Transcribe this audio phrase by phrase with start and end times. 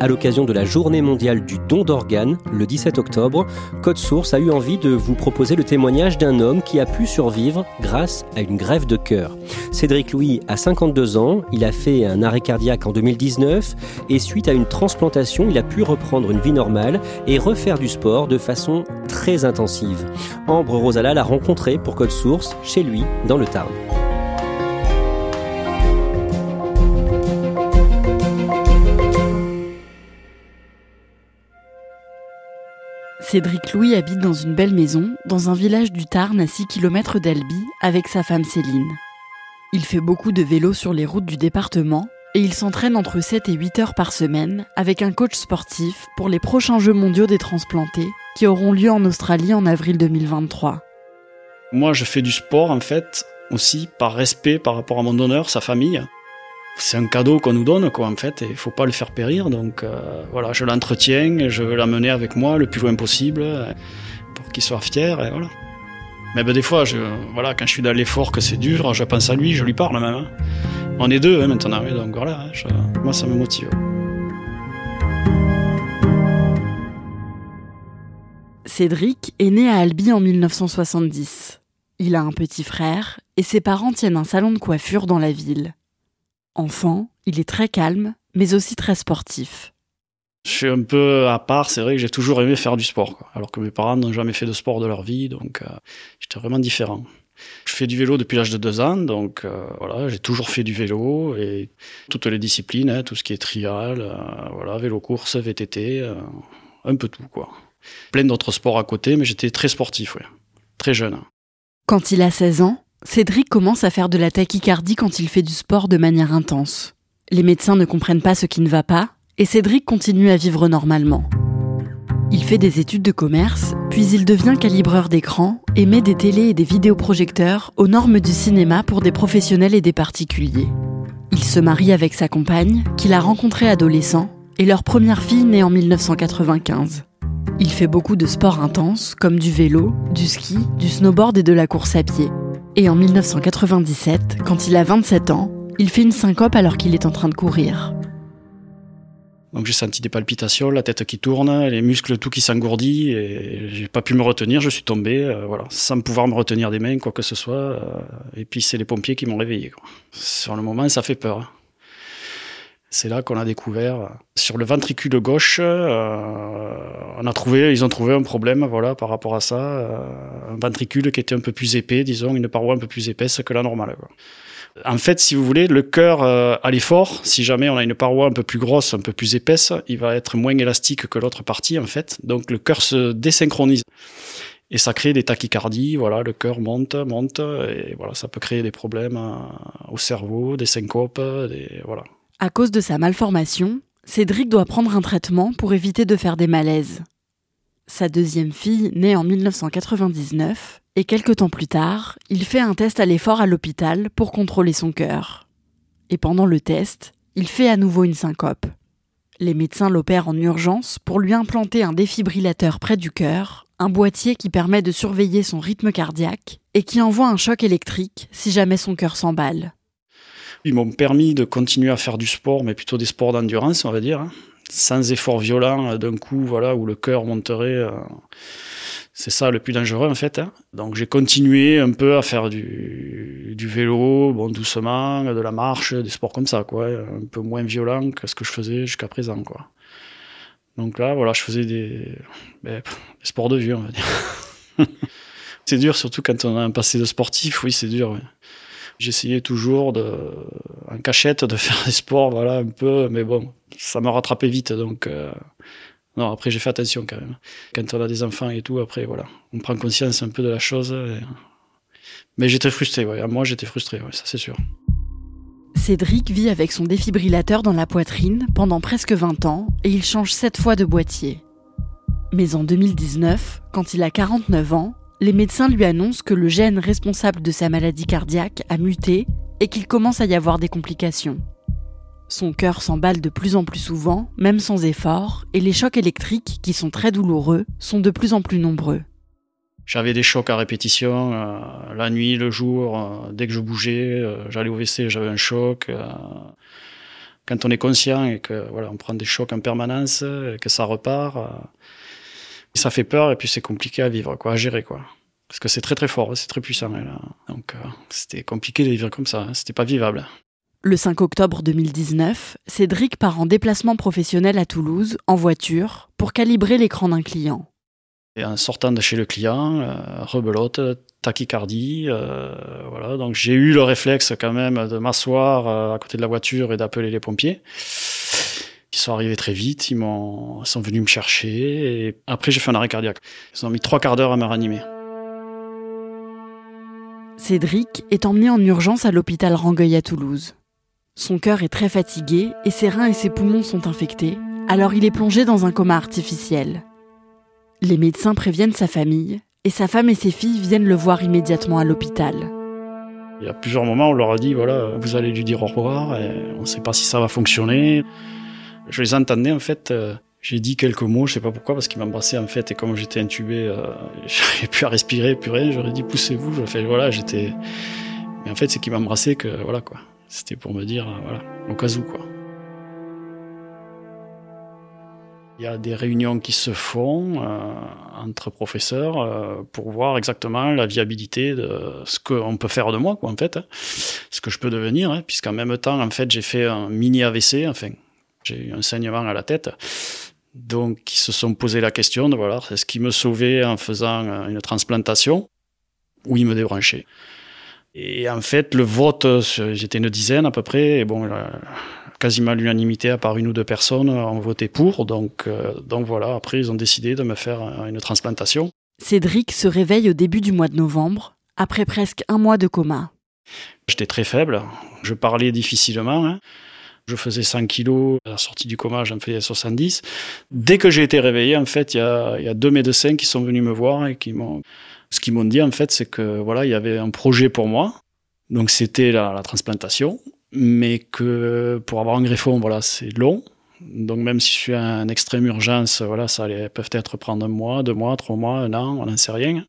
[0.00, 3.46] À l'occasion de la journée mondiale du don d'organes, le 17 octobre,
[3.82, 7.06] Code Source a eu envie de vous proposer le témoignage d'un homme qui a pu
[7.06, 9.36] survivre grâce à une grève de cœur.
[9.72, 13.76] Cédric Louis a 52 ans, il a fait un arrêt cardiaque en 2019
[14.08, 17.88] et suite à une transplantation, il a pu reprendre une vie normale et refaire du
[17.88, 20.06] sport de façon très intensive.
[20.46, 23.68] Ambre Rosala l'a rencontré pour Code Source chez lui dans le Tarn.
[33.22, 37.18] Cédric Louis habite dans une belle maison, dans un village du Tarn à 6 km
[37.18, 38.90] d'Albi, avec sa femme Céline.
[39.72, 43.48] Il fait beaucoup de vélo sur les routes du département et il s'entraîne entre 7
[43.48, 47.38] et 8 heures par semaine avec un coach sportif pour les prochains Jeux mondiaux des
[47.38, 50.82] transplantés qui auront lieu en Australie en avril 2023.
[51.72, 55.50] Moi, je fais du sport en fait aussi par respect par rapport à mon donneur,
[55.50, 56.02] sa famille
[56.76, 59.10] c'est un cadeau qu'on nous donne, quoi, en fait, et il faut pas le faire
[59.10, 59.50] périr.
[59.50, 63.72] Donc, euh, voilà, je l'entretiens, je veux l'amener avec moi le plus loin possible euh,
[64.34, 65.48] pour qu'il soit fier, et voilà.
[66.34, 66.84] Mais ben, des fois,
[67.34, 69.74] voilà, quand je suis dans l'effort, que c'est dur, je pense à lui, je lui
[69.74, 70.14] parle même.
[70.14, 70.26] Hein.
[71.00, 73.70] On est deux hein, maintenant, donc voilà, hein, moi ça me motive.
[78.66, 81.60] Cédric est né à Albi en 1970.
[81.98, 85.32] Il a un petit frère et ses parents tiennent un salon de coiffure dans la
[85.32, 85.74] ville.
[86.60, 89.72] Enfant, il est très calme, mais aussi très sportif.
[90.44, 93.30] Je suis un peu à part, c'est vrai que j'ai toujours aimé faire du sport,
[93.32, 95.68] alors que mes parents n'ont jamais fait de sport de leur vie, donc euh,
[96.18, 97.02] j'étais vraiment différent.
[97.64, 100.62] Je fais du vélo depuis l'âge de deux ans, donc euh, voilà, j'ai toujours fait
[100.62, 101.70] du vélo et
[102.10, 104.14] toutes les disciplines, hein, tout ce qui est trial, euh,
[104.52, 106.06] voilà, vélo course, VTT,
[106.84, 107.48] un peu tout quoi.
[108.12, 110.26] Plein d'autres sports à côté, mais j'étais très sportif, ouais.
[110.76, 111.22] très jeune.
[111.86, 115.42] Quand il a 16 ans, Cédric commence à faire de la tachycardie quand il fait
[115.42, 116.94] du sport de manière intense.
[117.30, 120.68] Les médecins ne comprennent pas ce qui ne va pas, et Cédric continue à vivre
[120.68, 121.24] normalement.
[122.30, 126.50] Il fait des études de commerce, puis il devient calibreur d'écran et met des télés
[126.50, 130.68] et des vidéoprojecteurs aux normes du cinéma pour des professionnels et des particuliers.
[131.32, 134.28] Il se marie avec sa compagne, qu'il a rencontrée adolescent,
[134.58, 137.04] et leur première fille née en 1995.
[137.58, 141.54] Il fait beaucoup de sports intenses, comme du vélo, du ski, du snowboard et de
[141.54, 142.28] la course à pied.
[142.76, 147.04] Et en 1997, quand il a 27 ans, il fait une syncope alors qu'il est
[147.04, 147.94] en train de courir.
[149.52, 153.68] Donc j'ai senti des palpitations, la tête qui tourne, les muscles tout qui s'engourdit et
[153.68, 156.78] j'ai pas pu me retenir, je suis tombé, euh, voilà, sans pouvoir me retenir des
[156.78, 157.54] mains, quoi que ce soit.
[157.54, 157.80] Euh,
[158.36, 159.72] et puis c'est les pompiers qui m'ont réveillé.
[160.12, 161.52] Sur le moment, ça fait peur.
[162.92, 166.74] C'est là qu'on a découvert sur le ventricule gauche, euh,
[167.18, 169.96] on a trouvé, ils ont trouvé un problème, voilà, par rapport à ça, euh,
[170.50, 173.42] un ventricule qui était un peu plus épais, disons, une paroi un peu plus épaisse
[173.46, 173.96] que la normale.
[174.84, 177.94] En fait, si vous voulez, le cœur euh, à l'effort, si jamais on a une
[177.94, 181.20] paroi un peu plus grosse, un peu plus épaisse, il va être moins élastique que
[181.20, 182.18] l'autre partie, en fait.
[182.24, 183.82] Donc le cœur se désynchronise.
[184.72, 188.62] Et ça crée des tachycardies, voilà, le cœur monte, monte, et voilà, ça peut créer
[188.62, 189.18] des problèmes
[189.88, 192.02] au cerveau, des syncopes, des, voilà.
[192.42, 196.46] À cause de sa malformation, Cédric doit prendre un traitement pour éviter de faire des
[196.46, 197.02] malaises.
[197.86, 202.98] Sa deuxième fille naît en 1999 et quelques temps plus tard, il fait un test
[202.98, 205.48] à l'effort à l'hôpital pour contrôler son cœur.
[206.08, 208.64] Et pendant le test, il fait à nouveau une syncope.
[209.38, 214.34] Les médecins l'opèrent en urgence pour lui implanter un défibrillateur près du cœur, un boîtier
[214.34, 218.78] qui permet de surveiller son rythme cardiaque et qui envoie un choc électrique si jamais
[218.78, 219.74] son cœur s'emballe.
[220.64, 223.90] Ils m'ont permis de continuer à faire du sport, mais plutôt des sports d'endurance, on
[223.90, 224.20] va dire.
[224.20, 224.30] Hein.
[224.68, 227.84] sans effort violent d'un coup, voilà, où le cœur monterait.
[229.12, 230.38] c'est ça le plus dangereux en fait.
[230.38, 230.52] Hein.
[230.72, 235.94] Donc j'ai continué un peu à faire du, du, vélo, bon doucement, de la marche,
[235.94, 239.08] des sports comme ça, quoi, un peu moins violent que ce que je faisais jusqu'à
[239.08, 239.70] présent, quoi.
[240.76, 242.08] Donc là, voilà, je faisais des,
[242.62, 244.06] ben, des sports de vieux, on va dire.
[245.66, 248.18] c'est dur, surtout quand on a un passé de sportif, oui, c'est dur.
[249.00, 250.04] J'essayais toujours de,
[250.88, 254.72] en cachette de faire des sports, voilà, un peu, mais bon, ça m'a rattrapé vite,
[254.72, 255.06] donc.
[255.06, 255.32] Euh,
[256.16, 257.36] non, après j'ai fait attention quand même.
[257.74, 259.24] Quand on a des enfants et tout, après voilà,
[259.54, 260.94] on prend conscience un peu de la chose.
[262.36, 263.26] Mais j'étais frustré, ouais.
[263.28, 264.56] Moi j'étais frustré, ouais, ça c'est sûr.
[265.76, 270.32] Cédric vit avec son défibrillateur dans la poitrine pendant presque 20 ans et il change
[270.32, 271.42] 7 fois de boîtier.
[272.32, 276.78] Mais en 2019, quand il a 49 ans, les médecins lui annoncent que le gène
[276.78, 279.26] responsable de sa maladie cardiaque a muté
[279.60, 281.38] et qu'il commence à y avoir des complications.
[282.28, 286.60] Son cœur s'emballe de plus en plus souvent, même sans effort, et les chocs électriques,
[286.62, 289.02] qui sont très douloureux, sont de plus en plus nombreux.
[289.84, 294.20] J'avais des chocs à répétition, euh, la nuit, le jour, euh, dès que je bougeais,
[294.20, 295.90] euh, j'allais au WC, j'avais un choc.
[297.46, 300.68] quand on est conscient et que voilà, on prend des chocs en permanence, et que
[300.68, 301.36] ça repart,
[302.74, 305.00] ça fait peur et puis c'est compliqué à vivre, quoi, à gérer, quoi.
[305.48, 306.92] Parce que c'est très très fort, c'est très puissant.
[307.48, 307.74] Donc
[308.08, 310.26] c'était compliqué de vivre comme ça, hein, c'était pas vivable.
[310.82, 316.78] Le 5 octobre 2019, Cédric part en déplacement professionnel à Toulouse, en voiture, pour calibrer
[316.78, 317.70] l'écran d'un client.
[318.34, 320.80] Et en sortant de chez le client, euh, rebelote,
[321.20, 322.54] tachycardie, euh,
[322.88, 323.18] voilà.
[323.18, 326.72] Donc j'ai eu le réflexe quand même de m'asseoir euh, à côté de la voiture
[326.72, 327.60] et d'appeler les pompiers.
[329.00, 332.70] Ils sont arrivés très vite, ils m'ont, sont venus me chercher et après j'ai fait
[332.70, 333.16] un arrêt cardiaque.
[333.54, 334.80] Ils ont mis trois quarts d'heure à me ranimer.
[337.38, 340.54] Cédric est emmené en urgence à l'hôpital Rangueil à Toulouse.
[341.14, 344.36] Son cœur est très fatigué et ses reins et ses poumons sont infectés,
[344.68, 346.82] alors il est plongé dans un coma artificiel.
[347.80, 351.78] Les médecins préviennent sa famille et sa femme et ses filles viennent le voir immédiatement
[351.78, 352.34] à l'hôpital.
[353.40, 355.62] Il y a plusieurs moments où on leur a dit voilà, vous allez lui dire
[355.62, 358.04] au revoir et on ne sait pas si ça va fonctionner.
[358.90, 359.90] Je les entendais en fait.
[359.90, 362.74] Euh, j'ai dit quelques mots, je sais pas pourquoi, parce qu'ils m'embrassaient en fait, et
[362.74, 363.92] comme j'étais intubé, euh,
[364.26, 365.70] j'arrivais plus à respirer, plus rien.
[365.70, 366.66] J'aurais dit poussez-vous.
[366.66, 367.52] Fait voilà, j'étais.
[368.44, 369.98] Mais en fait, c'est qu'ils m'embrassaient que voilà quoi.
[370.28, 372.20] C'était pour me dire, euh, voilà, au cas où, quoi.
[375.58, 377.58] Il y a des réunions qui se font euh,
[378.16, 383.28] entre professeurs pour voir exactement la viabilité de ce qu'on peut faire de moi, quoi,
[383.28, 383.64] en fait, hein.
[384.30, 387.22] ce que je peux devenir, hein, puisqu'en même temps, en fait, j'ai fait un mini
[387.22, 387.90] AVC, enfin,
[388.44, 389.70] j'ai eu un saignement à la tête.
[390.54, 394.48] Donc, ils se sont posé la question de voilà, est-ce qu'ils me sauvaient en faisant
[394.48, 395.48] une transplantation
[396.26, 397.06] ou ils me débranchaient?
[397.94, 399.26] Et en fait, le vote,
[399.72, 401.28] j'étais une dizaine à peu près, et bon,
[402.20, 405.06] quasiment l'unanimité, à part une ou deux personnes, ont voté pour.
[405.06, 408.70] Donc, euh, donc voilà, après, ils ont décidé de me faire une transplantation.
[409.02, 413.10] Cédric se réveille au début du mois de novembre, après presque un mois de coma.
[413.88, 414.62] J'étais très faible,
[415.02, 416.26] je parlais difficilement.
[416.26, 416.40] Hein.
[417.06, 420.02] Je faisais 100 kilos, à la sortie du coma, j'en faisais 70.
[420.50, 423.62] Dès que j'ai été réveillé, en fait, il y a, deux médecins qui sont venus
[423.62, 424.62] me voir et qui m'ont
[425.10, 427.66] ce qu'ils m'ont dit, en fait, c'est que voilà, il y avait un projet pour
[427.66, 427.94] moi.
[428.48, 430.20] Donc, c'était la, transplantation.
[430.52, 433.42] Mais que pour avoir un greffon, voilà, c'est long.
[433.80, 437.82] Donc, même si je suis en extrême urgence, voilà, ça allait peut-être prendre un mois,
[437.82, 439.64] deux mois, trois mois, un an, on n'en sait rien.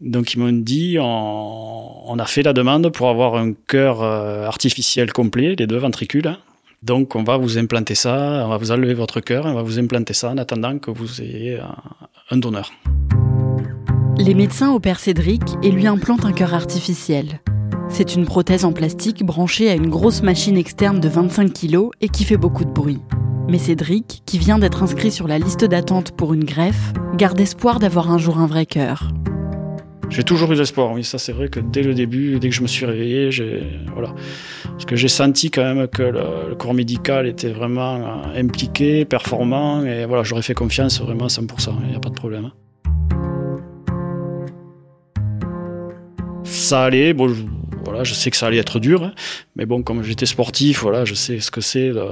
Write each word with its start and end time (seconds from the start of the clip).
Donc, 0.00 0.32
ils 0.32 0.38
m'ont 0.38 0.52
dit, 0.52 0.96
on, 0.98 2.16
a 2.18 2.26
fait 2.26 2.42
la 2.42 2.52
demande 2.52 2.90
pour 2.90 3.08
avoir 3.08 3.36
un 3.36 3.52
cœur 3.52 4.02
euh, 4.02 4.46
artificiel 4.46 5.12
complet, 5.12 5.54
les 5.58 5.66
deux 5.66 5.76
ventricules. 5.76 6.36
Donc, 6.82 7.14
on 7.14 7.22
va 7.22 7.36
vous 7.36 7.58
implanter 7.58 7.94
ça, 7.94 8.42
on 8.46 8.48
va 8.48 8.56
vous 8.56 8.72
enlever 8.72 8.94
votre 8.94 9.20
cœur, 9.20 9.44
on 9.44 9.52
va 9.52 9.62
vous 9.62 9.78
implanter 9.78 10.14
ça 10.14 10.30
en 10.30 10.38
attendant 10.38 10.78
que 10.78 10.90
vous 10.90 11.20
ayez 11.20 11.58
un 12.30 12.36
donneur. 12.38 12.72
Les 14.16 14.34
médecins 14.34 14.72
opèrent 14.72 14.98
Cédric 14.98 15.42
et 15.62 15.70
lui 15.70 15.86
implantent 15.86 16.24
un 16.24 16.32
cœur 16.32 16.54
artificiel. 16.54 17.40
C'est 17.90 18.14
une 18.14 18.24
prothèse 18.24 18.64
en 18.64 18.72
plastique 18.72 19.24
branchée 19.24 19.68
à 19.68 19.74
une 19.74 19.90
grosse 19.90 20.22
machine 20.22 20.56
externe 20.56 21.00
de 21.00 21.08
25 21.08 21.52
kg 21.52 21.88
et 22.00 22.08
qui 22.08 22.24
fait 22.24 22.38
beaucoup 22.38 22.64
de 22.64 22.70
bruit. 22.70 23.00
Mais 23.48 23.58
Cédric, 23.58 24.22
qui 24.24 24.38
vient 24.38 24.58
d'être 24.58 24.82
inscrit 24.82 25.10
sur 25.10 25.28
la 25.28 25.38
liste 25.38 25.64
d'attente 25.64 26.12
pour 26.12 26.32
une 26.32 26.44
greffe, 26.44 26.94
garde 27.14 27.40
espoir 27.40 27.78
d'avoir 27.78 28.10
un 28.10 28.18
jour 28.18 28.38
un 28.38 28.46
vrai 28.46 28.64
cœur. 28.64 29.10
J'ai 30.10 30.24
toujours 30.24 30.52
eu 30.52 30.56
l'espoir, 30.56 30.92
oui, 30.92 31.04
ça 31.04 31.18
c'est 31.18 31.32
vrai 31.32 31.48
que 31.48 31.60
dès 31.60 31.82
le 31.82 31.94
début, 31.94 32.38
dès 32.40 32.48
que 32.48 32.54
je 32.54 32.62
me 32.62 32.66
suis 32.66 32.84
réveillé, 32.84 33.30
j'ai 33.30 33.62
voilà, 33.94 34.12
parce 34.64 34.84
que 34.84 34.96
j'ai 34.96 35.08
senti 35.08 35.50
quand 35.50 35.62
même 35.62 35.86
que 35.86 36.02
le, 36.02 36.54
corps 36.56 36.74
médical 36.74 37.26
était 37.26 37.52
vraiment 37.52 37.96
euh, 37.96 38.40
impliqué, 38.40 39.04
performant, 39.04 39.84
et 39.84 40.06
voilà, 40.06 40.24
j'aurais 40.24 40.42
fait 40.42 40.54
confiance 40.54 41.00
vraiment 41.00 41.26
à 41.26 41.28
100%, 41.28 41.74
il 41.84 41.90
n'y 41.90 41.96
a 41.96 42.00
pas 42.00 42.10
de 42.10 42.14
problème. 42.14 42.46
Hein. 42.46 42.52
ça 46.70 46.84
allait. 46.84 47.14
Bon, 47.14 47.28
je, 47.28 47.42
voilà, 47.84 48.04
je 48.04 48.14
sais 48.14 48.30
que 48.30 48.36
ça 48.36 48.46
allait 48.46 48.58
être 48.58 48.78
dur, 48.78 49.02
hein. 49.02 49.12
mais 49.56 49.66
bon, 49.66 49.82
comme 49.82 50.02
j'étais 50.02 50.26
sportif, 50.26 50.82
voilà, 50.82 51.04
je 51.04 51.14
sais 51.14 51.40
ce 51.40 51.50
que 51.50 51.60
c'est 51.60 51.90
de, 51.90 52.04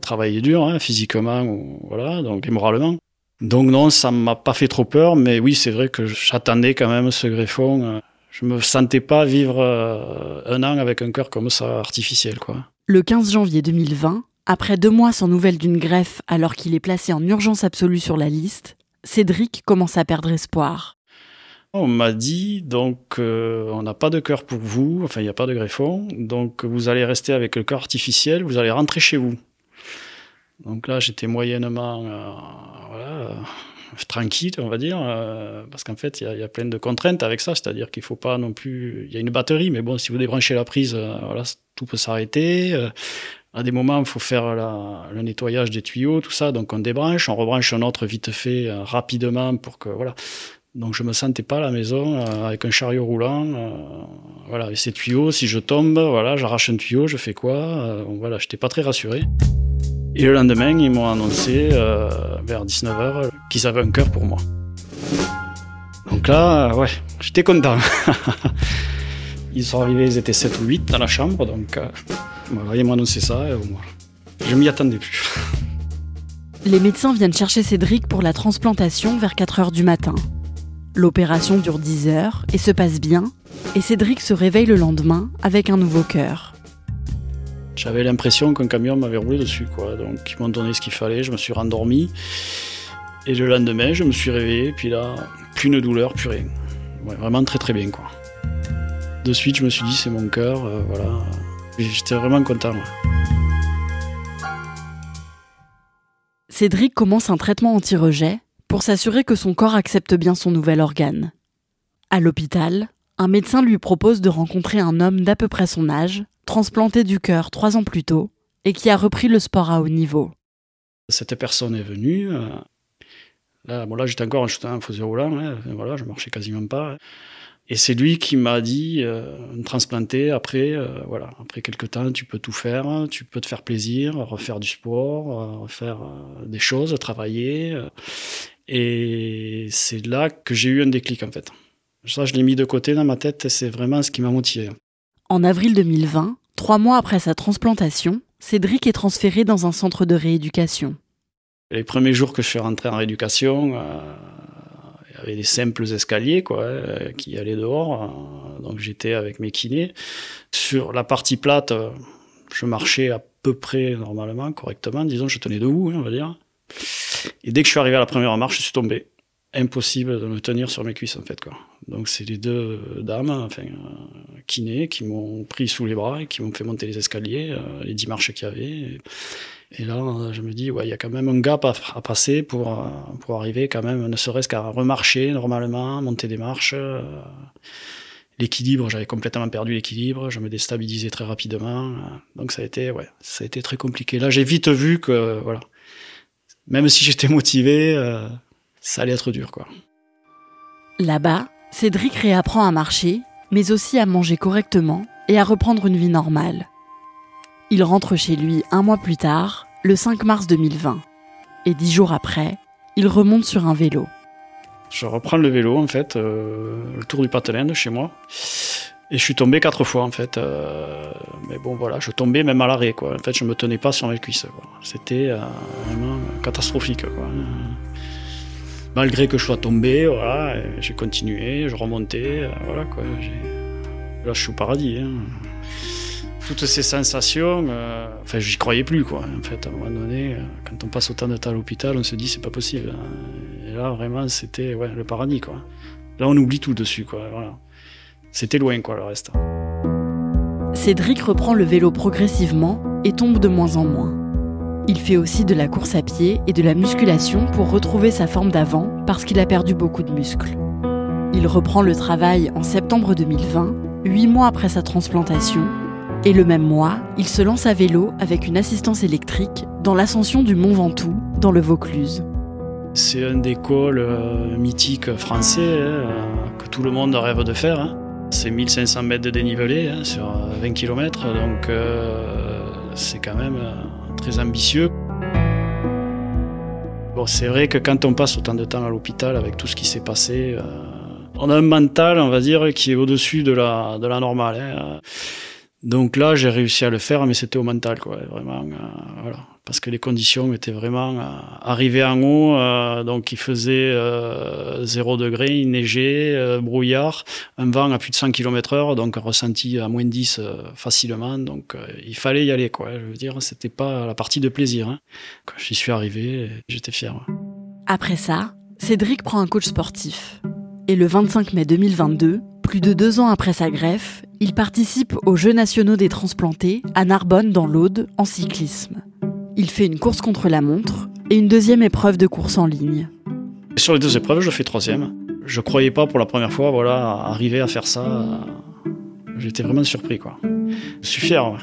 travailler 0.00 0.40
dur, 0.40 0.64
hein, 0.64 0.78
physiquement 0.78 1.42
ou 1.42 1.80
voilà, 1.88 2.22
donc 2.22 2.46
et 2.46 2.50
moralement. 2.50 2.96
Donc 3.40 3.70
non, 3.70 3.90
ça 3.90 4.10
m'a 4.10 4.36
pas 4.36 4.52
fait 4.52 4.68
trop 4.68 4.84
peur, 4.84 5.16
mais 5.16 5.40
oui, 5.40 5.54
c'est 5.54 5.70
vrai 5.70 5.88
que 5.88 6.06
j'attendais 6.06 6.74
quand 6.74 6.88
même 6.88 7.10
ce 7.10 7.26
greffon. 7.26 7.82
Euh. 7.82 8.00
Je 8.30 8.44
me 8.44 8.60
sentais 8.60 9.00
pas 9.00 9.24
vivre 9.24 9.60
euh, 9.60 10.42
un 10.46 10.62
an 10.62 10.78
avec 10.78 11.02
un 11.02 11.10
cœur 11.10 11.30
comme 11.30 11.50
ça 11.50 11.78
artificiel, 11.78 12.38
quoi. 12.38 12.66
Le 12.86 13.02
15 13.02 13.32
janvier 13.32 13.62
2020, 13.62 14.24
après 14.46 14.76
deux 14.76 14.90
mois 14.90 15.12
sans 15.12 15.28
nouvelles 15.28 15.58
d'une 15.58 15.78
greffe, 15.78 16.22
alors 16.26 16.54
qu'il 16.54 16.74
est 16.74 16.80
placé 16.80 17.12
en 17.12 17.22
urgence 17.22 17.64
absolue 17.64 17.98
sur 17.98 18.16
la 18.16 18.28
liste, 18.28 18.76
Cédric 19.04 19.62
commence 19.64 19.96
à 19.96 20.04
perdre 20.04 20.30
espoir. 20.30 20.96
On 21.72 21.86
m'a 21.86 22.12
dit 22.12 22.62
donc 22.62 23.18
euh, 23.18 23.70
on 23.70 23.82
n'a 23.82 23.94
pas 23.94 24.10
de 24.10 24.18
cœur 24.18 24.44
pour 24.44 24.58
vous, 24.58 25.02
enfin 25.04 25.20
il 25.20 25.24
n'y 25.24 25.30
a 25.30 25.34
pas 25.34 25.46
de 25.46 25.54
greffon, 25.54 26.08
donc 26.12 26.64
vous 26.64 26.88
allez 26.88 27.04
rester 27.04 27.32
avec 27.32 27.54
le 27.54 27.62
cœur 27.62 27.78
artificiel, 27.78 28.42
vous 28.42 28.58
allez 28.58 28.72
rentrer 28.72 28.98
chez 28.98 29.16
vous. 29.16 29.36
Donc 30.64 30.88
là, 30.88 31.00
j'étais 31.00 31.26
moyennement 31.26 32.02
voilà, 32.90 33.30
tranquille, 34.08 34.52
on 34.58 34.68
va 34.68 34.78
dire, 34.78 34.98
parce 35.70 35.84
qu'en 35.84 35.96
fait, 35.96 36.20
il 36.20 36.38
y, 36.38 36.42
a 36.42 36.48
plein 36.48 36.66
de 36.66 36.78
contraintes 36.78 37.22
avec 37.22 37.40
ça, 37.40 37.54
c'est-à-dire 37.54 37.90
qu'il 37.90 38.02
faut 38.02 38.16
pas 38.16 38.38
non 38.38 38.52
plus. 38.52 39.06
Il 39.06 39.12
y 39.12 39.16
a 39.16 39.20
une 39.20 39.30
batterie, 39.30 39.70
mais 39.70 39.82
bon, 39.82 39.98
si 39.98 40.12
vous 40.12 40.18
débranchez 40.18 40.54
la 40.54 40.64
prise, 40.64 40.94
voilà, 40.94 41.42
tout 41.76 41.86
peut 41.86 41.96
s'arrêter. 41.96 42.74
À 43.52 43.62
des 43.62 43.72
moments, 43.72 43.98
il 43.98 44.06
faut 44.06 44.20
faire 44.20 44.54
le 44.54 45.22
nettoyage 45.22 45.70
des 45.70 45.82
tuyaux, 45.82 46.20
tout 46.20 46.30
ça. 46.30 46.52
Donc 46.52 46.72
on 46.72 46.78
débranche, 46.78 47.28
on 47.28 47.36
rebranche 47.36 47.72
un 47.72 47.82
autre 47.82 48.06
vite 48.06 48.30
fait, 48.30 48.70
rapidement, 48.70 49.56
pour 49.56 49.78
que 49.78 49.88
voilà. 49.88 50.14
Donc 50.76 50.94
je 50.94 51.02
me 51.02 51.12
sentais 51.12 51.42
pas 51.42 51.56
à 51.56 51.60
la 51.60 51.72
maison 51.72 52.14
euh, 52.14 52.46
avec 52.46 52.64
un 52.64 52.70
chariot 52.70 53.04
roulant. 53.04 53.44
Euh, 53.44 53.70
voilà, 54.48 54.70
et 54.70 54.76
ces 54.76 54.92
tuyaux, 54.92 55.32
si 55.32 55.48
je 55.48 55.58
tombe, 55.58 55.98
voilà, 55.98 56.36
j'arrache 56.36 56.70
un 56.70 56.76
tuyau, 56.76 57.08
je 57.08 57.16
fais 57.16 57.34
quoi 57.34 57.56
euh, 57.56 58.04
Voilà, 58.20 58.38
j'étais 58.38 58.56
pas 58.56 58.68
très 58.68 58.82
rassuré. 58.82 59.24
Et 60.14 60.24
le 60.24 60.32
lendemain, 60.32 60.78
ils 60.78 60.90
m'ont 60.90 61.10
annoncé 61.10 61.70
vers 62.44 62.64
19h 62.64 63.30
qu'ils 63.48 63.66
avaient 63.66 63.80
un 63.80 63.90
cœur 63.90 64.10
pour 64.12 64.24
moi. 64.24 64.38
Donc 66.08 66.28
là, 66.28 66.72
ouais, 66.76 66.88
j'étais 67.20 67.42
content. 67.42 67.78
ils 69.54 69.64
sont 69.64 69.82
arrivés, 69.82 70.06
ils 70.06 70.18
étaient 70.18 70.32
7 70.32 70.60
ou 70.60 70.66
8 70.66 70.84
dans 70.86 70.98
la 70.98 71.06
chambre, 71.08 71.46
donc 71.46 71.80
voilà, 72.50 72.76
ils 72.76 72.84
m'ont 72.84 72.92
annoncé 72.92 73.20
ça 73.20 73.48
et 73.48 73.54
moi, 73.54 73.80
je 74.48 74.54
m'y 74.54 74.68
attendais 74.68 74.98
plus. 74.98 75.32
Les 76.64 76.78
médecins 76.78 77.12
viennent 77.12 77.32
chercher 77.32 77.62
Cédric 77.62 78.06
pour 78.06 78.22
la 78.22 78.32
transplantation 78.32 79.18
vers 79.18 79.34
4h 79.34 79.72
du 79.72 79.84
matin. 79.84 80.14
L'opération 80.96 81.58
dure 81.58 81.78
10 81.78 82.08
heures 82.08 82.44
et 82.52 82.58
se 82.58 82.72
passe 82.72 83.00
bien, 83.00 83.24
et 83.76 83.80
Cédric 83.80 84.20
se 84.20 84.34
réveille 84.34 84.66
le 84.66 84.74
lendemain 84.74 85.30
avec 85.40 85.70
un 85.70 85.76
nouveau 85.76 86.02
cœur. 86.02 86.54
J'avais 87.76 88.02
l'impression 88.02 88.52
qu'un 88.54 88.66
camion 88.66 88.96
m'avait 88.96 89.16
roulé 89.16 89.38
dessus, 89.38 89.66
quoi. 89.74 89.94
Donc 89.94 90.18
ils 90.28 90.42
m'ont 90.42 90.48
donné 90.48 90.72
ce 90.72 90.80
qu'il 90.80 90.92
fallait, 90.92 91.22
je 91.22 91.30
me 91.30 91.36
suis 91.36 91.52
rendormi. 91.52 92.10
Et 93.26 93.34
le 93.34 93.46
lendemain, 93.46 93.92
je 93.92 94.02
me 94.02 94.10
suis 94.10 94.32
réveillé, 94.32 94.72
puis 94.72 94.88
là, 94.88 95.14
plus 95.54 95.70
de 95.70 95.78
douleur, 95.78 96.12
plus 96.12 96.28
rien. 96.28 96.44
vraiment 97.04 97.44
très 97.44 97.58
très 97.58 97.72
bien, 97.72 97.90
quoi. 97.90 98.06
De 99.24 99.32
suite, 99.32 99.56
je 99.56 99.64
me 99.64 99.70
suis 99.70 99.84
dit, 99.84 99.94
c'est 99.94 100.10
mon 100.10 100.28
cœur, 100.28 100.64
euh, 100.64 100.82
voilà. 100.88 101.10
J'étais 101.78 102.16
vraiment 102.16 102.42
content. 102.42 102.74
Cédric 106.48 106.94
commence 106.94 107.30
un 107.30 107.36
traitement 107.36 107.76
anti-rejet 107.76 108.40
pour 108.70 108.84
s'assurer 108.84 109.24
que 109.24 109.34
son 109.34 109.52
corps 109.52 109.74
accepte 109.74 110.14
bien 110.14 110.36
son 110.36 110.52
nouvel 110.52 110.80
organe. 110.80 111.32
À 112.08 112.20
l'hôpital, 112.20 112.88
un 113.18 113.26
médecin 113.26 113.62
lui 113.62 113.78
propose 113.78 114.20
de 114.20 114.28
rencontrer 114.28 114.78
un 114.78 115.00
homme 115.00 115.22
d'à 115.22 115.34
peu 115.34 115.48
près 115.48 115.66
son 115.66 115.88
âge, 115.88 116.22
transplanté 116.46 117.02
du 117.02 117.18
cœur 117.18 117.50
trois 117.50 117.76
ans 117.76 117.82
plus 117.82 118.04
tôt, 118.04 118.30
et 118.64 118.72
qui 118.72 118.88
a 118.88 118.96
repris 118.96 119.26
le 119.26 119.40
sport 119.40 119.72
à 119.72 119.80
haut 119.80 119.88
niveau. 119.88 120.30
Cette 121.08 121.34
personne 121.34 121.74
est 121.74 121.82
venue. 121.82 122.32
Euh, 122.32 122.48
là, 123.64 123.86
bon, 123.86 123.96
là 123.96 124.06
j'étais 124.06 124.22
encore 124.22 124.44
en 124.44 124.80
faisait 124.80 125.02
roulant, 125.02 125.36
hein, 125.36 125.58
voilà, 125.74 125.96
je 125.96 126.04
marchais 126.04 126.30
quasiment 126.30 126.68
pas. 126.68 126.96
Et 127.68 127.76
c'est 127.76 127.94
lui 127.94 128.18
qui 128.18 128.36
m'a 128.36 128.60
dit, 128.60 129.02
euh, 129.02 129.36
transplanter 129.64 130.30
après, 130.30 130.72
euh, 130.72 131.02
voilà, 131.08 131.30
après 131.40 131.60
quelques 131.60 131.90
temps, 131.90 132.12
tu 132.12 132.24
peux 132.24 132.38
tout 132.38 132.52
faire, 132.52 133.06
tu 133.10 133.24
peux 133.24 133.40
te 133.40 133.48
faire 133.48 133.62
plaisir, 133.62 134.14
refaire 134.14 134.60
du 134.60 134.68
sport, 134.68 135.60
refaire 135.62 135.98
des 136.46 136.60
choses, 136.60 136.94
travailler. 137.00 137.76
Et 138.72 139.66
c'est 139.70 140.06
là 140.06 140.30
que 140.30 140.54
j'ai 140.54 140.68
eu 140.68 140.82
un 140.82 140.86
déclic 140.86 141.24
en 141.24 141.32
fait. 141.32 141.50
Ça, 142.06 142.24
je 142.24 142.32
l'ai 142.34 142.44
mis 142.44 142.54
de 142.54 142.64
côté 142.64 142.94
dans 142.94 143.04
ma 143.04 143.16
tête 143.16 143.44
et 143.44 143.48
c'est 143.48 143.68
vraiment 143.68 144.00
ce 144.02 144.12
qui 144.12 144.22
m'a 144.22 144.30
motivé. 144.30 144.70
En 145.28 145.42
avril 145.42 145.74
2020, 145.74 146.36
trois 146.54 146.78
mois 146.78 146.96
après 146.96 147.18
sa 147.18 147.34
transplantation, 147.34 148.22
Cédric 148.38 148.86
est 148.86 148.92
transféré 148.92 149.44
dans 149.44 149.66
un 149.66 149.72
centre 149.72 150.04
de 150.04 150.14
rééducation. 150.14 150.94
Les 151.72 151.82
premiers 151.82 152.12
jours 152.12 152.32
que 152.32 152.42
je 152.42 152.48
suis 152.48 152.60
rentré 152.60 152.88
en 152.88 152.96
rééducation, 152.96 153.74
euh, 153.74 154.00
il 155.10 155.18
y 155.18 155.20
avait 155.20 155.36
des 155.36 155.42
simples 155.42 155.92
escaliers 155.92 156.44
quoi, 156.44 156.62
euh, 156.62 157.10
qui 157.12 157.36
allaient 157.38 157.56
dehors. 157.56 158.04
Euh, 158.04 158.62
donc 158.62 158.78
j'étais 158.78 159.14
avec 159.14 159.40
mes 159.40 159.50
kinés. 159.50 159.94
Sur 160.52 160.92
la 160.92 161.02
partie 161.02 161.36
plate, 161.36 161.72
je 162.54 162.66
marchais 162.66 163.10
à 163.10 163.20
peu 163.42 163.54
près 163.54 163.96
normalement, 163.96 164.52
correctement. 164.52 165.04
Disons, 165.04 165.26
je 165.26 165.40
tenais 165.40 165.58
debout, 165.58 165.90
hein, 165.90 165.96
on 165.98 166.02
va 166.02 166.10
dire. 166.10 166.38
Et 167.44 167.52
dès 167.52 167.62
que 167.62 167.66
je 167.66 167.70
suis 167.70 167.80
arrivé 167.80 167.96
à 167.96 168.00
la 168.00 168.06
première 168.06 168.36
marche, 168.36 168.58
je 168.58 168.62
suis 168.62 168.72
tombé. 168.72 169.06
Impossible 169.52 170.20
de 170.20 170.26
me 170.26 170.40
tenir 170.40 170.70
sur 170.70 170.84
mes 170.84 170.94
cuisses, 170.94 171.16
en 171.16 171.22
fait. 171.22 171.40
Donc, 171.88 172.08
c'est 172.08 172.24
les 172.24 172.38
deux 172.38 172.80
dames, 173.00 173.30
enfin, 173.30 173.62
euh, 173.62 174.40
kinés, 174.46 174.86
qui 174.88 175.04
m'ont 175.04 175.42
pris 175.44 175.66
sous 175.66 175.86
les 175.86 175.94
bras 175.94 176.22
et 176.22 176.26
qui 176.26 176.42
m'ont 176.42 176.52
fait 176.52 176.62
monter 176.62 176.86
les 176.86 176.98
escaliers, 176.98 177.50
euh, 177.50 177.82
les 177.82 177.94
dix 177.94 178.06
marches 178.06 178.32
qu'il 178.32 178.46
y 178.46 178.50
avait. 178.50 179.00
Et, 179.78 179.84
là, 179.84 180.30
je 180.32 180.42
me 180.42 180.52
dis, 180.52 180.70
ouais, 180.70 180.86
il 180.86 180.90
y 180.90 180.92
a 180.92 180.96
quand 180.96 181.10
même 181.10 181.28
un 181.28 181.40
gap 181.40 181.64
à, 181.64 182.00
passer 182.00 182.42
pour, 182.42 182.78
euh, 182.78 182.84
pour 183.20 183.40
arriver 183.40 183.68
quand 183.68 183.82
même, 183.82 184.06
ne 184.06 184.16
serait-ce 184.16 184.48
qu'à 184.48 184.60
remarcher 184.60 185.32
normalement, 185.32 186.00
monter 186.02 186.28
des 186.28 186.36
marches. 186.36 186.74
l'équilibre, 188.38 188.88
j'avais 188.88 189.06
complètement 189.06 189.48
perdu 189.48 189.74
l'équilibre, 189.74 190.30
je 190.30 190.38
me 190.40 190.48
déstabilisais 190.48 191.10
très 191.10 191.24
rapidement. 191.24 191.92
Donc 192.36 192.52
ça 192.52 192.62
a 192.62 192.64
été, 192.64 192.90
ouais, 192.90 193.08
ça 193.20 193.42
a 193.42 193.46
été 193.46 193.62
très 193.62 193.76
compliqué. 193.76 194.18
Là, 194.18 194.30
j'ai 194.30 194.44
vite 194.44 194.68
vu 194.68 195.00
que, 195.00 195.40
voilà, 195.42 195.60
même 196.70 196.88
si 196.88 197.04
j'étais 197.04 197.28
motivé, 197.28 197.94
euh, 197.96 198.28
ça 198.80 199.02
allait 199.02 199.12
être 199.12 199.32
dur, 199.32 199.50
quoi. 199.50 199.66
Là-bas, 200.98 201.48
Cédric 201.70 202.14
réapprend 202.14 202.64
à 202.64 202.70
marcher, 202.70 203.20
mais 203.50 203.72
aussi 203.72 203.98
à 203.98 204.06
manger 204.06 204.36
correctement 204.36 205.04
et 205.28 205.38
à 205.38 205.44
reprendre 205.44 205.86
une 205.86 205.96
vie 205.96 206.08
normale. 206.08 206.68
Il 207.70 207.82
rentre 207.82 208.16
chez 208.16 208.36
lui 208.36 208.62
un 208.70 208.82
mois 208.82 208.96
plus 208.96 209.16
tard, 209.16 209.66
le 209.82 209.96
5 209.96 210.24
mars 210.24 210.46
2020. 210.46 211.00
Et 211.66 211.74
dix 211.74 211.92
jours 211.92 212.12
après, 212.12 212.56
il 212.96 213.06
remonte 213.06 213.44
sur 213.44 213.66
un 213.66 213.74
vélo. 213.74 214.06
Je 214.90 215.06
reprends 215.06 215.36
le 215.36 215.48
vélo, 215.48 215.76
en 215.78 215.86
fait, 215.86 216.16
euh, 216.16 216.82
le 216.96 217.04
tour 217.04 217.22
du 217.22 217.28
Patelin 217.28 217.64
de 217.64 217.74
chez 217.74 217.90
moi. 217.90 218.10
Et 219.12 219.18
je 219.18 219.22
suis 219.22 219.34
tombé 219.34 219.58
quatre 219.58 219.82
fois 219.82 220.04
en 220.04 220.10
fait. 220.12 220.38
Euh, 220.38 221.12
mais 221.48 221.58
bon 221.58 221.74
voilà, 221.74 221.98
je 221.98 222.12
tombais 222.12 222.44
même 222.44 222.60
à 222.60 222.66
l'arrêt 222.68 222.92
quoi. 222.92 223.14
En 223.14 223.18
fait, 223.18 223.36
je 223.36 223.44
me 223.44 223.54
tenais 223.54 223.78
pas 223.78 223.90
sur 223.90 224.06
mes 224.06 224.18
cuisses. 224.18 224.46
C'était 224.82 225.30
euh, 225.30 225.38
vraiment 225.86 226.18
catastrophique 226.42 227.02
quoi. 227.02 227.28
Malgré 228.94 229.26
que 229.26 229.36
je 229.36 229.44
sois 229.44 229.56
tombé, 229.56 230.06
voilà, 230.06 230.56
j'ai 230.80 230.94
continué, 230.94 231.68
je 231.68 231.76
remontais, 231.76 232.42
euh, 232.44 232.50
voilà 232.64 232.84
quoi. 232.84 233.02
Là, 233.04 234.32
je 234.32 234.40
suis 234.40 234.50
au 234.50 234.54
paradis. 234.54 234.98
Hein. 234.98 235.10
Toutes 236.46 236.66
ces 236.66 236.82
sensations, 236.82 237.68
enfin, 238.22 238.38
j'y 238.40 238.56
croyais 238.56 238.82
plus 238.82 239.04
quoi. 239.04 239.20
En 239.20 239.42
fait, 239.42 239.66
à 239.66 239.70
un 239.70 239.72
moment 239.72 239.90
donné, 239.90 240.36
quand 240.68 240.82
on 240.82 240.88
passe 240.88 241.10
autant 241.10 241.28
de 241.28 241.36
temps 241.36 241.50
à 241.50 241.52
l'hôpital, 241.52 241.96
on 241.96 242.02
se 242.02 242.16
dit 242.16 242.28
c'est 242.28 242.42
pas 242.42 242.50
possible. 242.50 242.90
Hein. 242.90 243.68
Et 243.68 243.72
là, 243.72 243.90
vraiment, 243.90 244.28
c'était 244.28 244.74
le 244.74 245.04
paradis 245.04 245.40
quoi. 245.40 245.64
Là, 246.18 246.28
on 246.28 246.36
oublie 246.36 246.58
tout 246.60 246.74
dessus 246.74 247.04
quoi. 247.04 247.28
Voilà. 247.30 247.56
C'était 248.32 248.58
loin, 248.58 248.80
quoi, 248.80 248.96
le 248.96 249.02
reste. 249.02 249.30
Cédric 250.72 251.20
reprend 251.20 251.52
le 251.52 251.64
vélo 251.64 251.90
progressivement 251.90 252.82
et 253.04 253.12
tombe 253.12 253.38
de 253.38 253.48
moins 253.48 253.76
en 253.76 253.84
moins. 253.84 254.14
Il 254.86 254.98
fait 254.98 255.16
aussi 255.16 255.44
de 255.44 255.54
la 255.54 255.68
course 255.68 255.94
à 255.94 256.02
pied 256.02 256.40
et 256.46 256.52
de 256.52 256.62
la 256.62 256.74
musculation 256.74 257.46
pour 257.52 257.70
retrouver 257.70 258.10
sa 258.10 258.26
forme 258.26 258.50
d'avant 258.50 258.88
parce 259.06 259.24
qu'il 259.24 259.38
a 259.40 259.46
perdu 259.46 259.74
beaucoup 259.74 260.02
de 260.02 260.12
muscles. 260.12 260.56
Il 261.32 261.46
reprend 261.46 261.82
le 261.82 261.94
travail 261.94 262.50
en 262.54 262.62
septembre 262.62 263.14
2020, 263.14 263.74
huit 264.04 264.26
mois 264.26 264.46
après 264.46 264.68
sa 264.68 264.82
transplantation, 264.82 265.62
et 266.24 266.32
le 266.32 266.44
même 266.44 266.62
mois, 266.62 266.98
il 267.16 267.26
se 267.26 267.42
lance 267.42 267.66
à 267.66 267.74
vélo 267.74 268.12
avec 268.18 268.46
une 268.46 268.56
assistance 268.56 269.02
électrique 269.04 269.64
dans 269.82 269.94
l'ascension 269.94 270.42
du 270.42 270.54
Mont 270.54 270.72
Ventoux, 270.72 271.14
dans 271.40 271.52
le 271.52 271.60
Vaucluse. 271.60 272.24
C'est 272.94 273.24
un 273.24 273.36
des 273.36 273.54
cols 273.54 274.00
euh, 274.00 274.56
mythiques 274.56 275.14
français 275.16 275.80
hein, 275.80 276.08
que 276.58 276.66
tout 276.66 276.82
le 276.82 276.90
monde 276.90 277.14
rêve 277.14 277.44
de 277.44 277.52
faire. 277.52 277.80
Hein. 277.80 277.96
C'est 278.32 278.50
1500 278.50 279.02
mètres 279.02 279.24
de 279.24 279.30
dénivelé 279.30 279.88
hein, 279.88 280.04
sur 280.04 280.24
20 280.62 280.72
km, 280.72 281.26
donc 281.34 281.68
euh, 281.68 282.62
c'est 282.94 283.18
quand 283.18 283.34
même 283.34 283.56
euh, 283.56 284.14
très 284.16 284.38
ambitieux. 284.38 284.88
Bon, 287.16 287.26
c'est 287.26 287.48
vrai 287.48 287.66
que 287.66 287.76
quand 287.76 288.04
on 288.04 288.14
passe 288.14 288.38
autant 288.38 288.54
de 288.54 288.64
temps 288.64 288.86
à 288.86 288.88
l'hôpital 288.88 289.36
avec 289.36 289.56
tout 289.56 289.66
ce 289.66 289.74
qui 289.74 289.84
s'est 289.84 290.04
passé, 290.04 290.54
euh, 290.56 290.62
on 291.38 291.50
a 291.50 291.56
un 291.56 291.62
mental, 291.62 292.18
on 292.18 292.28
va 292.28 292.40
dire, 292.40 292.72
qui 292.72 292.92
est 292.92 292.94
au-dessus 292.94 293.42
de 293.42 293.52
la, 293.52 293.98
de 294.00 294.06
la 294.06 294.20
normale. 294.20 294.60
Hein. 294.60 295.00
Donc 295.82 296.16
là, 296.16 296.34
j'ai 296.34 296.50
réussi 296.50 296.84
à 296.84 296.90
le 296.90 296.98
faire, 296.98 297.26
mais 297.26 297.34
c'était 297.34 297.58
au 297.58 297.62
mental, 297.62 297.98
quoi, 297.98 298.16
vraiment. 298.28 298.66
voilà 299.22 299.38
parce 299.70 299.78
que 299.78 299.90
les 299.90 300.00
conditions 300.00 300.52
étaient 300.52 300.72
vraiment 300.72 301.20
euh, 301.20 301.22
arrivées 301.60 302.02
en 302.02 302.20
haut, 302.20 302.56
euh, 302.56 303.04
donc 303.04 303.30
il 303.30 303.38
faisait 303.38 303.92
0 303.92 303.94
euh, 303.94 305.16
degré, 305.16 305.60
il 305.60 305.70
neigeait, 305.70 306.58
brouillard, 306.60 307.24
un 307.56 307.70
vent 307.70 307.92
à 307.92 307.98
plus 307.98 308.10
de 308.10 308.16
100 308.16 308.32
km 308.32 308.72
heure, 308.72 308.96
donc 308.96 309.14
ressenti 309.14 309.78
à 309.78 309.88
moins 309.88 310.04
10 310.04 310.40
facilement, 310.74 311.38
donc 311.38 311.76
il 312.04 312.16
fallait 312.16 312.44
y 312.44 312.50
aller, 312.50 312.68
quoi. 312.68 312.90
Je 312.94 313.04
veux 313.04 313.14
dire, 313.14 313.40
c'était 313.40 313.68
pas 313.68 314.06
la 314.06 314.14
partie 314.16 314.40
de 314.40 314.48
plaisir. 314.48 314.88
Hein. 314.88 314.98
Quand 315.46 315.54
j'y 315.56 315.76
suis 315.76 315.92
arrivé, 315.92 316.50
j'étais 316.68 316.90
fier. 316.90 317.14
Après 317.86 318.16
ça, 318.16 318.54
Cédric 318.78 319.22
prend 319.22 319.38
un 319.38 319.46
coach 319.46 319.66
sportif. 319.66 320.42
Et 320.88 320.96
le 320.96 321.06
25 321.06 321.52
mai 321.52 321.64
2022, 321.64 322.40
plus 322.62 322.80
de 322.80 322.92
deux 322.92 323.20
ans 323.20 323.28
après 323.28 323.52
sa 323.52 323.70
greffe, 323.70 324.24
il 324.40 324.54
participe 324.54 325.14
aux 325.26 325.36
Jeux 325.36 325.52
nationaux 325.52 325.96
des 325.96 326.08
transplantés 326.08 326.82
à 326.94 327.04
Narbonne 327.04 327.50
dans 327.50 327.66
l'Aude 327.66 328.06
en 328.16 328.24
cyclisme. 328.24 329.02
Il 329.56 329.68
fait 329.68 329.86
une 329.86 329.98
course 329.98 330.20
contre 330.20 330.48
la 330.48 330.60
montre 330.60 331.08
et 331.30 331.36
une 331.36 331.48
deuxième 331.48 331.82
épreuve 331.82 332.16
de 332.16 332.26
course 332.26 332.58
en 332.58 332.66
ligne. 332.66 333.08
Sur 333.76 333.92
les 333.92 333.98
deux 333.98 334.16
épreuves, 334.16 334.40
je 334.40 334.50
fais 334.50 334.64
troisième. 334.64 335.12
Je 335.46 335.60
croyais 335.60 335.90
pas 335.90 336.06
pour 336.06 336.18
la 336.18 336.26
première 336.26 336.52
fois, 336.52 336.70
voilà, 336.70 337.24
arriver 337.26 337.60
à 337.60 337.66
faire 337.66 337.86
ça. 337.86 338.40
J'étais 339.38 339.62
vraiment 339.62 339.84
surpris, 339.84 340.18
quoi. 340.18 340.38
Je 341.02 341.08
suis 341.08 341.22
fier. 341.22 341.56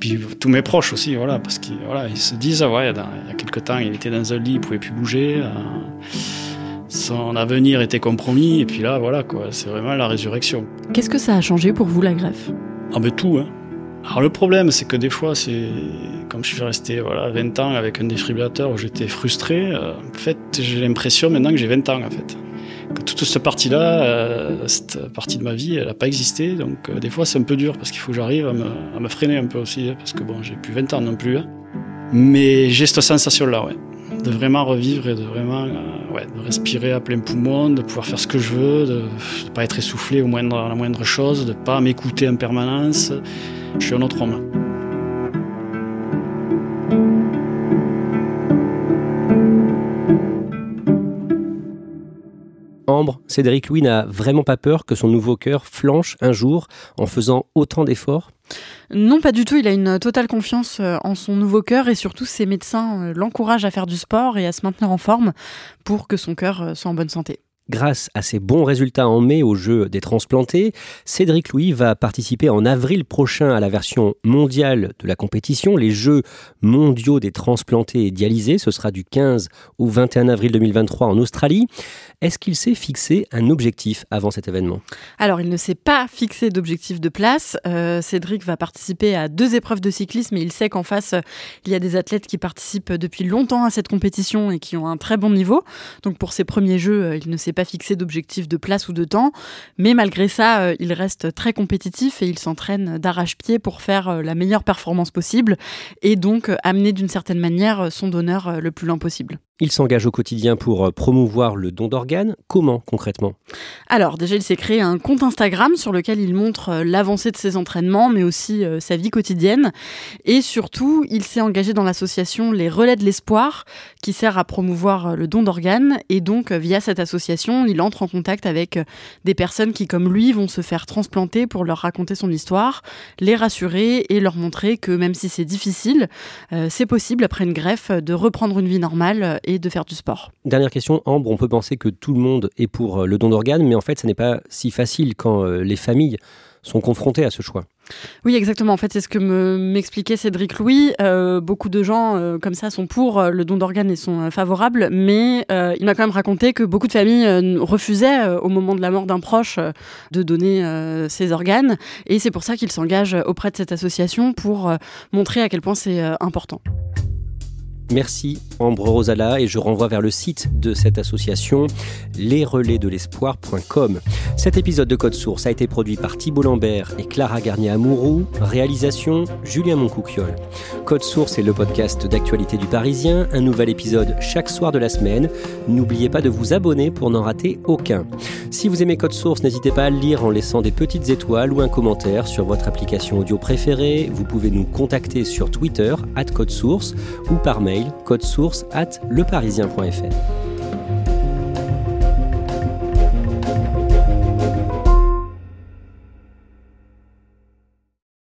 Puis 0.00 0.18
tous 0.38 0.48
mes 0.48 0.62
proches 0.62 0.92
aussi, 0.92 1.14
voilà, 1.16 1.38
parce 1.38 1.58
qu'ils 1.58 1.78
voilà, 1.84 2.08
ils 2.08 2.16
se 2.16 2.34
disent, 2.34 2.62
ah 2.62 2.70
ouais, 2.70 2.90
il 2.90 2.96
y 2.96 3.30
a 3.30 3.34
quelques 3.34 3.64
temps, 3.64 3.78
il 3.78 3.94
était 3.94 4.10
dans 4.10 4.32
un 4.32 4.38
lit, 4.38 4.54
il 4.54 4.60
pouvait 4.60 4.78
plus 4.78 4.92
bouger. 4.92 5.40
Euh, 5.42 5.48
son 6.96 7.36
avenir 7.36 7.80
était 7.80 8.00
compromis, 8.00 8.60
et 8.60 8.66
puis 8.66 8.80
là, 8.80 8.98
voilà, 8.98 9.22
quoi, 9.22 9.46
c'est 9.50 9.68
vraiment 9.68 9.94
la 9.94 10.08
résurrection. 10.08 10.64
Qu'est-ce 10.92 11.10
que 11.10 11.18
ça 11.18 11.36
a 11.36 11.40
changé 11.40 11.72
pour 11.72 11.86
vous, 11.86 12.02
la 12.02 12.14
greffe? 12.14 12.50
Ah, 12.94 12.98
ben 12.98 13.10
tout, 13.10 13.38
hein. 13.38 13.46
Alors 14.04 14.20
le 14.20 14.30
problème, 14.30 14.70
c'est 14.70 14.86
que 14.86 14.96
des 14.96 15.10
fois, 15.10 15.34
c'est 15.34 15.68
comme 16.28 16.44
je 16.44 16.54
suis 16.54 16.62
resté 16.62 17.00
voilà 17.00 17.28
20 17.30 17.58
ans 17.58 17.74
avec 17.74 18.00
un 18.00 18.04
défibrillateur 18.04 18.70
où 18.70 18.78
j'étais 18.78 19.08
frustré. 19.08 19.72
Euh, 19.74 19.94
en 19.94 20.16
fait, 20.16 20.38
j'ai 20.60 20.80
l'impression 20.80 21.28
maintenant 21.28 21.50
que 21.50 21.56
j'ai 21.56 21.66
20 21.66 21.88
ans 21.88 22.02
en 22.02 22.10
fait. 22.10 22.36
Que 22.94 23.02
toute 23.02 23.24
cette 23.24 23.42
partie-là, 23.42 24.04
euh, 24.04 24.68
cette 24.68 25.12
partie 25.12 25.38
de 25.38 25.42
ma 25.42 25.54
vie, 25.54 25.76
elle 25.76 25.88
n'a 25.88 25.94
pas 25.94 26.06
existé. 26.06 26.54
Donc 26.54 26.88
euh, 26.88 27.00
des 27.00 27.10
fois, 27.10 27.26
c'est 27.26 27.38
un 27.38 27.42
peu 27.42 27.56
dur 27.56 27.72
parce 27.72 27.90
qu'il 27.90 28.00
faut 28.00 28.12
que 28.12 28.16
j'arrive 28.16 28.46
à 28.46 28.52
me, 28.52 28.66
à 28.96 29.00
me, 29.00 29.08
freiner 29.08 29.38
un 29.38 29.46
peu 29.46 29.58
aussi, 29.58 29.88
hein, 29.88 29.96
parce 29.98 30.12
que 30.12 30.22
bon, 30.22 30.40
j'ai 30.40 30.54
plus 30.54 30.72
20 30.72 30.94
ans 30.94 31.00
non 31.00 31.16
plus. 31.16 31.38
Hein. 31.38 31.46
Mais 32.12 32.70
j'ai 32.70 32.86
cette 32.86 33.00
sensation-là, 33.00 33.64
ouais, 33.64 33.76
de 34.26 34.30
vraiment 34.32 34.64
revivre 34.64 35.08
et 35.08 35.14
de 35.14 35.22
vraiment, 35.22 35.66
de 35.66 36.40
respirer 36.44 36.92
à 36.92 37.00
plein 37.00 37.20
poumon, 37.20 37.70
de 37.70 37.82
pouvoir 37.82 38.06
faire 38.06 38.18
ce 38.18 38.26
que 38.26 38.38
je 38.38 38.54
veux, 38.54 38.86
de 38.86 39.02
ne 39.44 39.50
pas 39.50 39.62
être 39.62 39.78
essoufflé 39.78 40.20
au 40.20 40.26
moindre, 40.26 40.58
à 40.58 40.68
la 40.68 40.74
moindre 40.74 41.04
chose, 41.04 41.46
de 41.46 41.52
pas 41.52 41.80
m'écouter 41.80 42.28
en 42.28 42.36
permanence. 42.36 43.12
Je 43.78 43.86
suis 43.86 43.94
un 43.94 44.02
autre 44.02 44.20
homme. 44.20 44.50
Ambre, 52.88 53.20
Cédric 53.26 53.68
Louis 53.68 53.82
n'a 53.82 54.06
vraiment 54.06 54.42
pas 54.42 54.56
peur 54.56 54.86
que 54.86 54.94
son 54.94 55.08
nouveau 55.08 55.36
cœur 55.36 55.66
flanche 55.66 56.16
un 56.20 56.32
jour 56.32 56.66
en 56.98 57.06
faisant 57.06 57.46
autant 57.54 57.84
d'efforts? 57.84 58.30
Non, 58.90 59.20
pas 59.20 59.32
du 59.32 59.44
tout. 59.44 59.56
Il 59.56 59.66
a 59.66 59.72
une 59.72 59.98
totale 59.98 60.28
confiance 60.28 60.78
euh, 60.80 60.98
en 61.02 61.14
son 61.14 61.34
nouveau 61.34 61.62
cœur 61.62 61.88
et 61.88 61.94
surtout 61.94 62.24
ses 62.24 62.46
médecins 62.46 63.02
euh, 63.02 63.12
l'encouragent 63.14 63.64
à 63.64 63.70
faire 63.70 63.86
du 63.86 63.96
sport 63.96 64.38
et 64.38 64.46
à 64.46 64.52
se 64.52 64.60
maintenir 64.64 64.90
en 64.90 64.98
forme 64.98 65.32
pour 65.84 66.06
que 66.06 66.16
son 66.16 66.34
cœur 66.34 66.62
euh, 66.62 66.74
soit 66.74 66.90
en 66.90 66.94
bonne 66.94 67.08
santé. 67.08 67.40
Grâce 67.68 68.10
à 68.14 68.22
ses 68.22 68.38
bons 68.38 68.62
résultats 68.62 69.08
en 69.08 69.20
mai 69.20 69.42
au 69.42 69.56
jeu 69.56 69.88
des 69.88 70.00
transplantés, 70.00 70.72
Cédric 71.04 71.48
Louis 71.48 71.72
va 71.72 71.96
participer 71.96 72.48
en 72.48 72.64
avril 72.64 73.04
prochain 73.04 73.50
à 73.50 73.58
la 73.58 73.68
version 73.68 74.14
mondiale 74.22 74.92
de 75.00 75.08
la 75.08 75.16
compétition, 75.16 75.76
les 75.76 75.90
Jeux 75.90 76.22
mondiaux 76.62 77.18
des 77.18 77.32
transplantés 77.32 78.06
et 78.06 78.12
dialysés. 78.12 78.58
Ce 78.58 78.70
sera 78.70 78.92
du 78.92 79.04
15 79.04 79.48
au 79.78 79.88
21 79.88 80.28
avril 80.28 80.52
2023 80.52 81.08
en 81.08 81.18
Australie. 81.18 81.66
Est-ce 82.20 82.38
qu'il 82.38 82.54
s'est 82.54 82.76
fixé 82.76 83.26
un 83.32 83.50
objectif 83.50 84.04
avant 84.12 84.30
cet 84.30 84.46
événement? 84.46 84.80
Alors, 85.18 85.40
il 85.40 85.48
ne 85.48 85.56
s'est 85.56 85.74
pas 85.74 86.06
fixé 86.08 86.50
d'objectif 86.50 87.00
de 87.00 87.08
place. 87.08 87.56
Euh, 87.66 88.00
Cédric 88.00 88.44
va 88.44 88.56
participer 88.56 89.16
à 89.16 89.26
deux 89.26 89.56
épreuves 89.56 89.80
de 89.80 89.90
cyclisme 89.90 90.36
et 90.36 90.40
il 90.40 90.52
sait 90.52 90.68
qu'en 90.68 90.84
face, 90.84 91.16
il 91.64 91.72
y 91.72 91.74
a 91.74 91.80
des 91.80 91.96
athlètes 91.96 92.28
qui 92.28 92.38
participent 92.38 92.92
depuis 92.92 93.24
longtemps 93.24 93.64
à 93.64 93.70
cette 93.70 93.88
compétition 93.88 94.52
et 94.52 94.60
qui 94.60 94.76
ont 94.76 94.86
un 94.86 94.96
très 94.96 95.16
bon 95.16 95.30
niveau. 95.30 95.64
Donc, 96.04 96.16
pour 96.16 96.32
ses 96.32 96.44
premiers 96.44 96.78
Jeux, 96.78 97.02
euh, 97.02 97.16
il 97.16 97.28
ne 97.28 97.36
s'est 97.36 97.55
pas 97.56 97.64
fixé 97.64 97.96
d'objectif 97.96 98.46
de 98.46 98.56
place 98.56 98.88
ou 98.88 98.92
de 98.92 99.02
temps, 99.02 99.32
mais 99.78 99.94
malgré 99.94 100.28
ça, 100.28 100.60
euh, 100.60 100.76
il 100.78 100.92
reste 100.92 101.34
très 101.34 101.52
compétitif 101.52 102.22
et 102.22 102.28
il 102.28 102.38
s'entraîne 102.38 102.98
d'arrache-pied 102.98 103.58
pour 103.58 103.80
faire 103.80 104.08
euh, 104.08 104.22
la 104.22 104.36
meilleure 104.36 104.62
performance 104.62 105.10
possible 105.10 105.56
et 106.02 106.14
donc 106.14 106.50
euh, 106.50 106.56
amener 106.62 106.92
d'une 106.92 107.08
certaine 107.08 107.40
manière 107.40 107.90
son 107.90 108.08
donneur 108.08 108.60
le 108.60 108.70
plus 108.70 108.86
loin 108.86 108.98
possible. 108.98 109.40
Il 109.58 109.72
s'engage 109.72 110.04
au 110.04 110.10
quotidien 110.10 110.54
pour 110.54 110.84
euh, 110.84 110.90
promouvoir 110.90 111.56
le 111.56 111.72
don 111.72 111.88
d'organes. 111.88 112.36
Comment 112.46 112.80
concrètement? 112.80 113.32
Alors 113.88 114.18
déjà, 114.18 114.36
il 114.36 114.42
s'est 114.42 114.54
créé 114.54 114.82
un 114.82 114.98
compte 114.98 115.22
Instagram 115.22 115.76
sur 115.76 115.92
lequel 115.92 116.20
il 116.20 116.34
montre 116.34 116.68
euh, 116.68 116.84
l'avancée 116.84 117.30
de 117.30 117.38
ses 117.38 117.56
entraînements, 117.56 118.10
mais 118.10 118.22
aussi 118.22 118.66
euh, 118.66 118.80
sa 118.80 118.98
vie 118.98 119.08
quotidienne. 119.08 119.72
Et 120.26 120.42
surtout, 120.42 121.06
il 121.08 121.24
s'est 121.24 121.40
engagé 121.40 121.72
dans 121.72 121.84
l'association 121.84 122.52
Les 122.52 122.68
Relais 122.68 122.96
de 122.96 123.04
l'Espoir, 123.04 123.64
qui 124.02 124.12
sert 124.12 124.36
à 124.36 124.44
promouvoir 124.44 125.16
le 125.16 125.26
don 125.26 125.42
d'organes. 125.42 126.00
Et 126.10 126.20
donc, 126.20 126.52
via 126.52 126.82
cette 126.82 127.00
association, 127.00 127.64
il 127.64 127.80
entre 127.80 128.02
en 128.02 128.08
contact 128.08 128.44
avec 128.44 128.78
des 129.24 129.34
personnes 129.34 129.72
qui, 129.72 129.86
comme 129.86 130.12
lui, 130.12 130.32
vont 130.32 130.48
se 130.48 130.60
faire 130.60 130.84
transplanter 130.84 131.46
pour 131.46 131.64
leur 131.64 131.78
raconter 131.78 132.14
son 132.14 132.30
histoire, 132.30 132.82
les 133.20 133.34
rassurer 133.34 134.04
et 134.10 134.20
leur 134.20 134.36
montrer 134.36 134.76
que 134.76 134.92
même 134.92 135.14
si 135.14 135.30
c'est 135.30 135.46
difficile, 135.46 136.08
c'est 136.68 136.86
possible 136.86 137.24
après 137.24 137.44
une 137.44 137.52
greffe 137.52 137.90
de 137.90 138.12
reprendre 138.12 138.58
une 138.58 138.68
vie 138.68 138.78
normale 138.78 139.40
et 139.46 139.58
de 139.58 139.68
faire 139.68 139.84
du 139.84 139.94
sport. 139.94 140.32
Dernière 140.44 140.70
question, 140.70 141.02
Ambre, 141.04 141.30
on 141.30 141.36
peut 141.36 141.48
penser 141.48 141.76
que 141.76 141.88
tout 141.88 142.12
le 142.12 142.20
monde 142.20 142.50
est 142.58 142.66
pour 142.66 143.00
euh, 143.00 143.06
le 143.06 143.18
don 143.18 143.30
d'organes, 143.30 143.66
mais 143.66 143.74
en 143.74 143.80
fait, 143.80 143.98
ce 143.98 144.06
n'est 144.06 144.14
pas 144.14 144.40
si 144.48 144.70
facile 144.70 145.14
quand 145.14 145.44
euh, 145.44 145.62
les 145.62 145.76
familles 145.76 146.18
sont 146.62 146.80
confrontées 146.80 147.24
à 147.24 147.30
ce 147.30 147.42
choix. 147.42 147.64
Oui, 148.24 148.34
exactement. 148.34 148.72
En 148.72 148.76
fait, 148.76 148.92
c'est 148.92 149.00
ce 149.00 149.08
que 149.08 149.20
m'expliquait 149.20 150.16
Cédric 150.16 150.58
Louis. 150.58 150.92
Euh, 151.00 151.40
beaucoup 151.40 151.68
de 151.68 151.84
gens 151.84 152.20
comme 152.42 152.54
ça 152.54 152.70
sont 152.70 152.88
pour 152.88 153.22
le 153.22 153.44
don 153.44 153.56
d'organes 153.56 153.88
et 153.88 153.94
sont 153.94 154.32
favorables, 154.32 154.88
mais 154.90 155.46
il 155.48 155.84
m'a 155.84 155.94
quand 155.94 156.02
même 156.02 156.10
raconté 156.10 156.52
que 156.52 156.64
beaucoup 156.64 156.88
de 156.88 156.92
familles 156.92 157.56
refusaient 157.58 158.26
au 158.42 158.48
moment 158.48 158.74
de 158.74 158.80
la 158.80 158.90
mort 158.90 159.06
d'un 159.06 159.20
proche 159.20 159.60
de 160.10 160.22
donner 160.24 161.06
ses 161.08 161.30
organes, 161.30 161.76
et 162.06 162.18
c'est 162.18 162.32
pour 162.32 162.42
ça 162.42 162.56
qu'il 162.56 162.72
s'engage 162.72 163.16
auprès 163.26 163.52
de 163.52 163.56
cette 163.56 163.70
association 163.70 164.32
pour 164.32 164.72
montrer 165.12 165.42
à 165.42 165.48
quel 165.48 165.60
point 165.60 165.76
c'est 165.76 166.00
important. 166.18 166.60
Merci 167.92 168.38
Ambre 168.58 168.88
Rosala 168.88 169.40
et 169.40 169.46
je 169.46 169.58
renvoie 169.58 169.86
vers 169.86 170.00
le 170.00 170.10
site 170.10 170.48
de 170.58 170.74
cette 170.74 170.98
association 170.98 171.66
lesrelaisdelespoir.com. 172.18 174.00
Cet 174.36 174.56
épisode 174.56 174.88
de 174.88 174.96
Code 174.96 175.14
Source 175.14 175.46
a 175.46 175.50
été 175.50 175.66
produit 175.66 175.96
par 175.96 176.16
Thibault 176.16 176.42
Lambert 176.42 176.94
et 176.98 177.04
Clara 177.04 177.40
Garnier-Amouroux. 177.40 178.26
Réalisation 178.40 179.24
Julien 179.44 179.76
Moncouquiole. 179.76 180.34
Code 180.84 181.02
Source 181.02 181.38
est 181.38 181.42
le 181.42 181.52
podcast 181.52 182.06
d'actualité 182.06 182.56
du 182.56 182.66
Parisien, 182.66 183.28
un 183.32 183.40
nouvel 183.40 183.68
épisode 183.68 184.16
chaque 184.20 184.48
soir 184.48 184.72
de 184.72 184.78
la 184.78 184.88
semaine. 184.88 185.28
N'oubliez 185.68 186.08
pas 186.08 186.22
de 186.22 186.28
vous 186.28 186.54
abonner 186.54 186.90
pour 186.90 187.10
n'en 187.10 187.22
rater 187.22 187.58
aucun. 187.64 188.04
Si 188.50 188.68
vous 188.68 188.82
aimez 188.82 188.96
Code 188.96 189.12
Source, 189.12 189.42
n'hésitez 189.42 189.70
pas 189.70 189.84
à 189.84 189.90
le 189.90 189.98
lire 189.98 190.24
en 190.24 190.30
laissant 190.30 190.62
des 190.62 190.70
petites 190.70 191.08
étoiles 191.10 191.52
ou 191.52 191.60
un 191.60 191.68
commentaire 191.68 192.26
sur 192.26 192.44
votre 192.44 192.68
application 192.68 193.18
audio 193.18 193.38
préférée. 193.38 194.10
Vous 194.12 194.24
pouvez 194.24 194.50
nous 194.50 194.64
contacter 194.64 195.24
sur 195.24 195.50
Twitter, 195.50 195.94
at 196.14 196.24
Code 196.24 196.50
Source, 196.50 196.94
ou 197.30 197.34
par 197.34 197.60
code 198.04 198.22
source 198.22 198.64
at 198.72 199.00
leparisien.fr. 199.10 200.45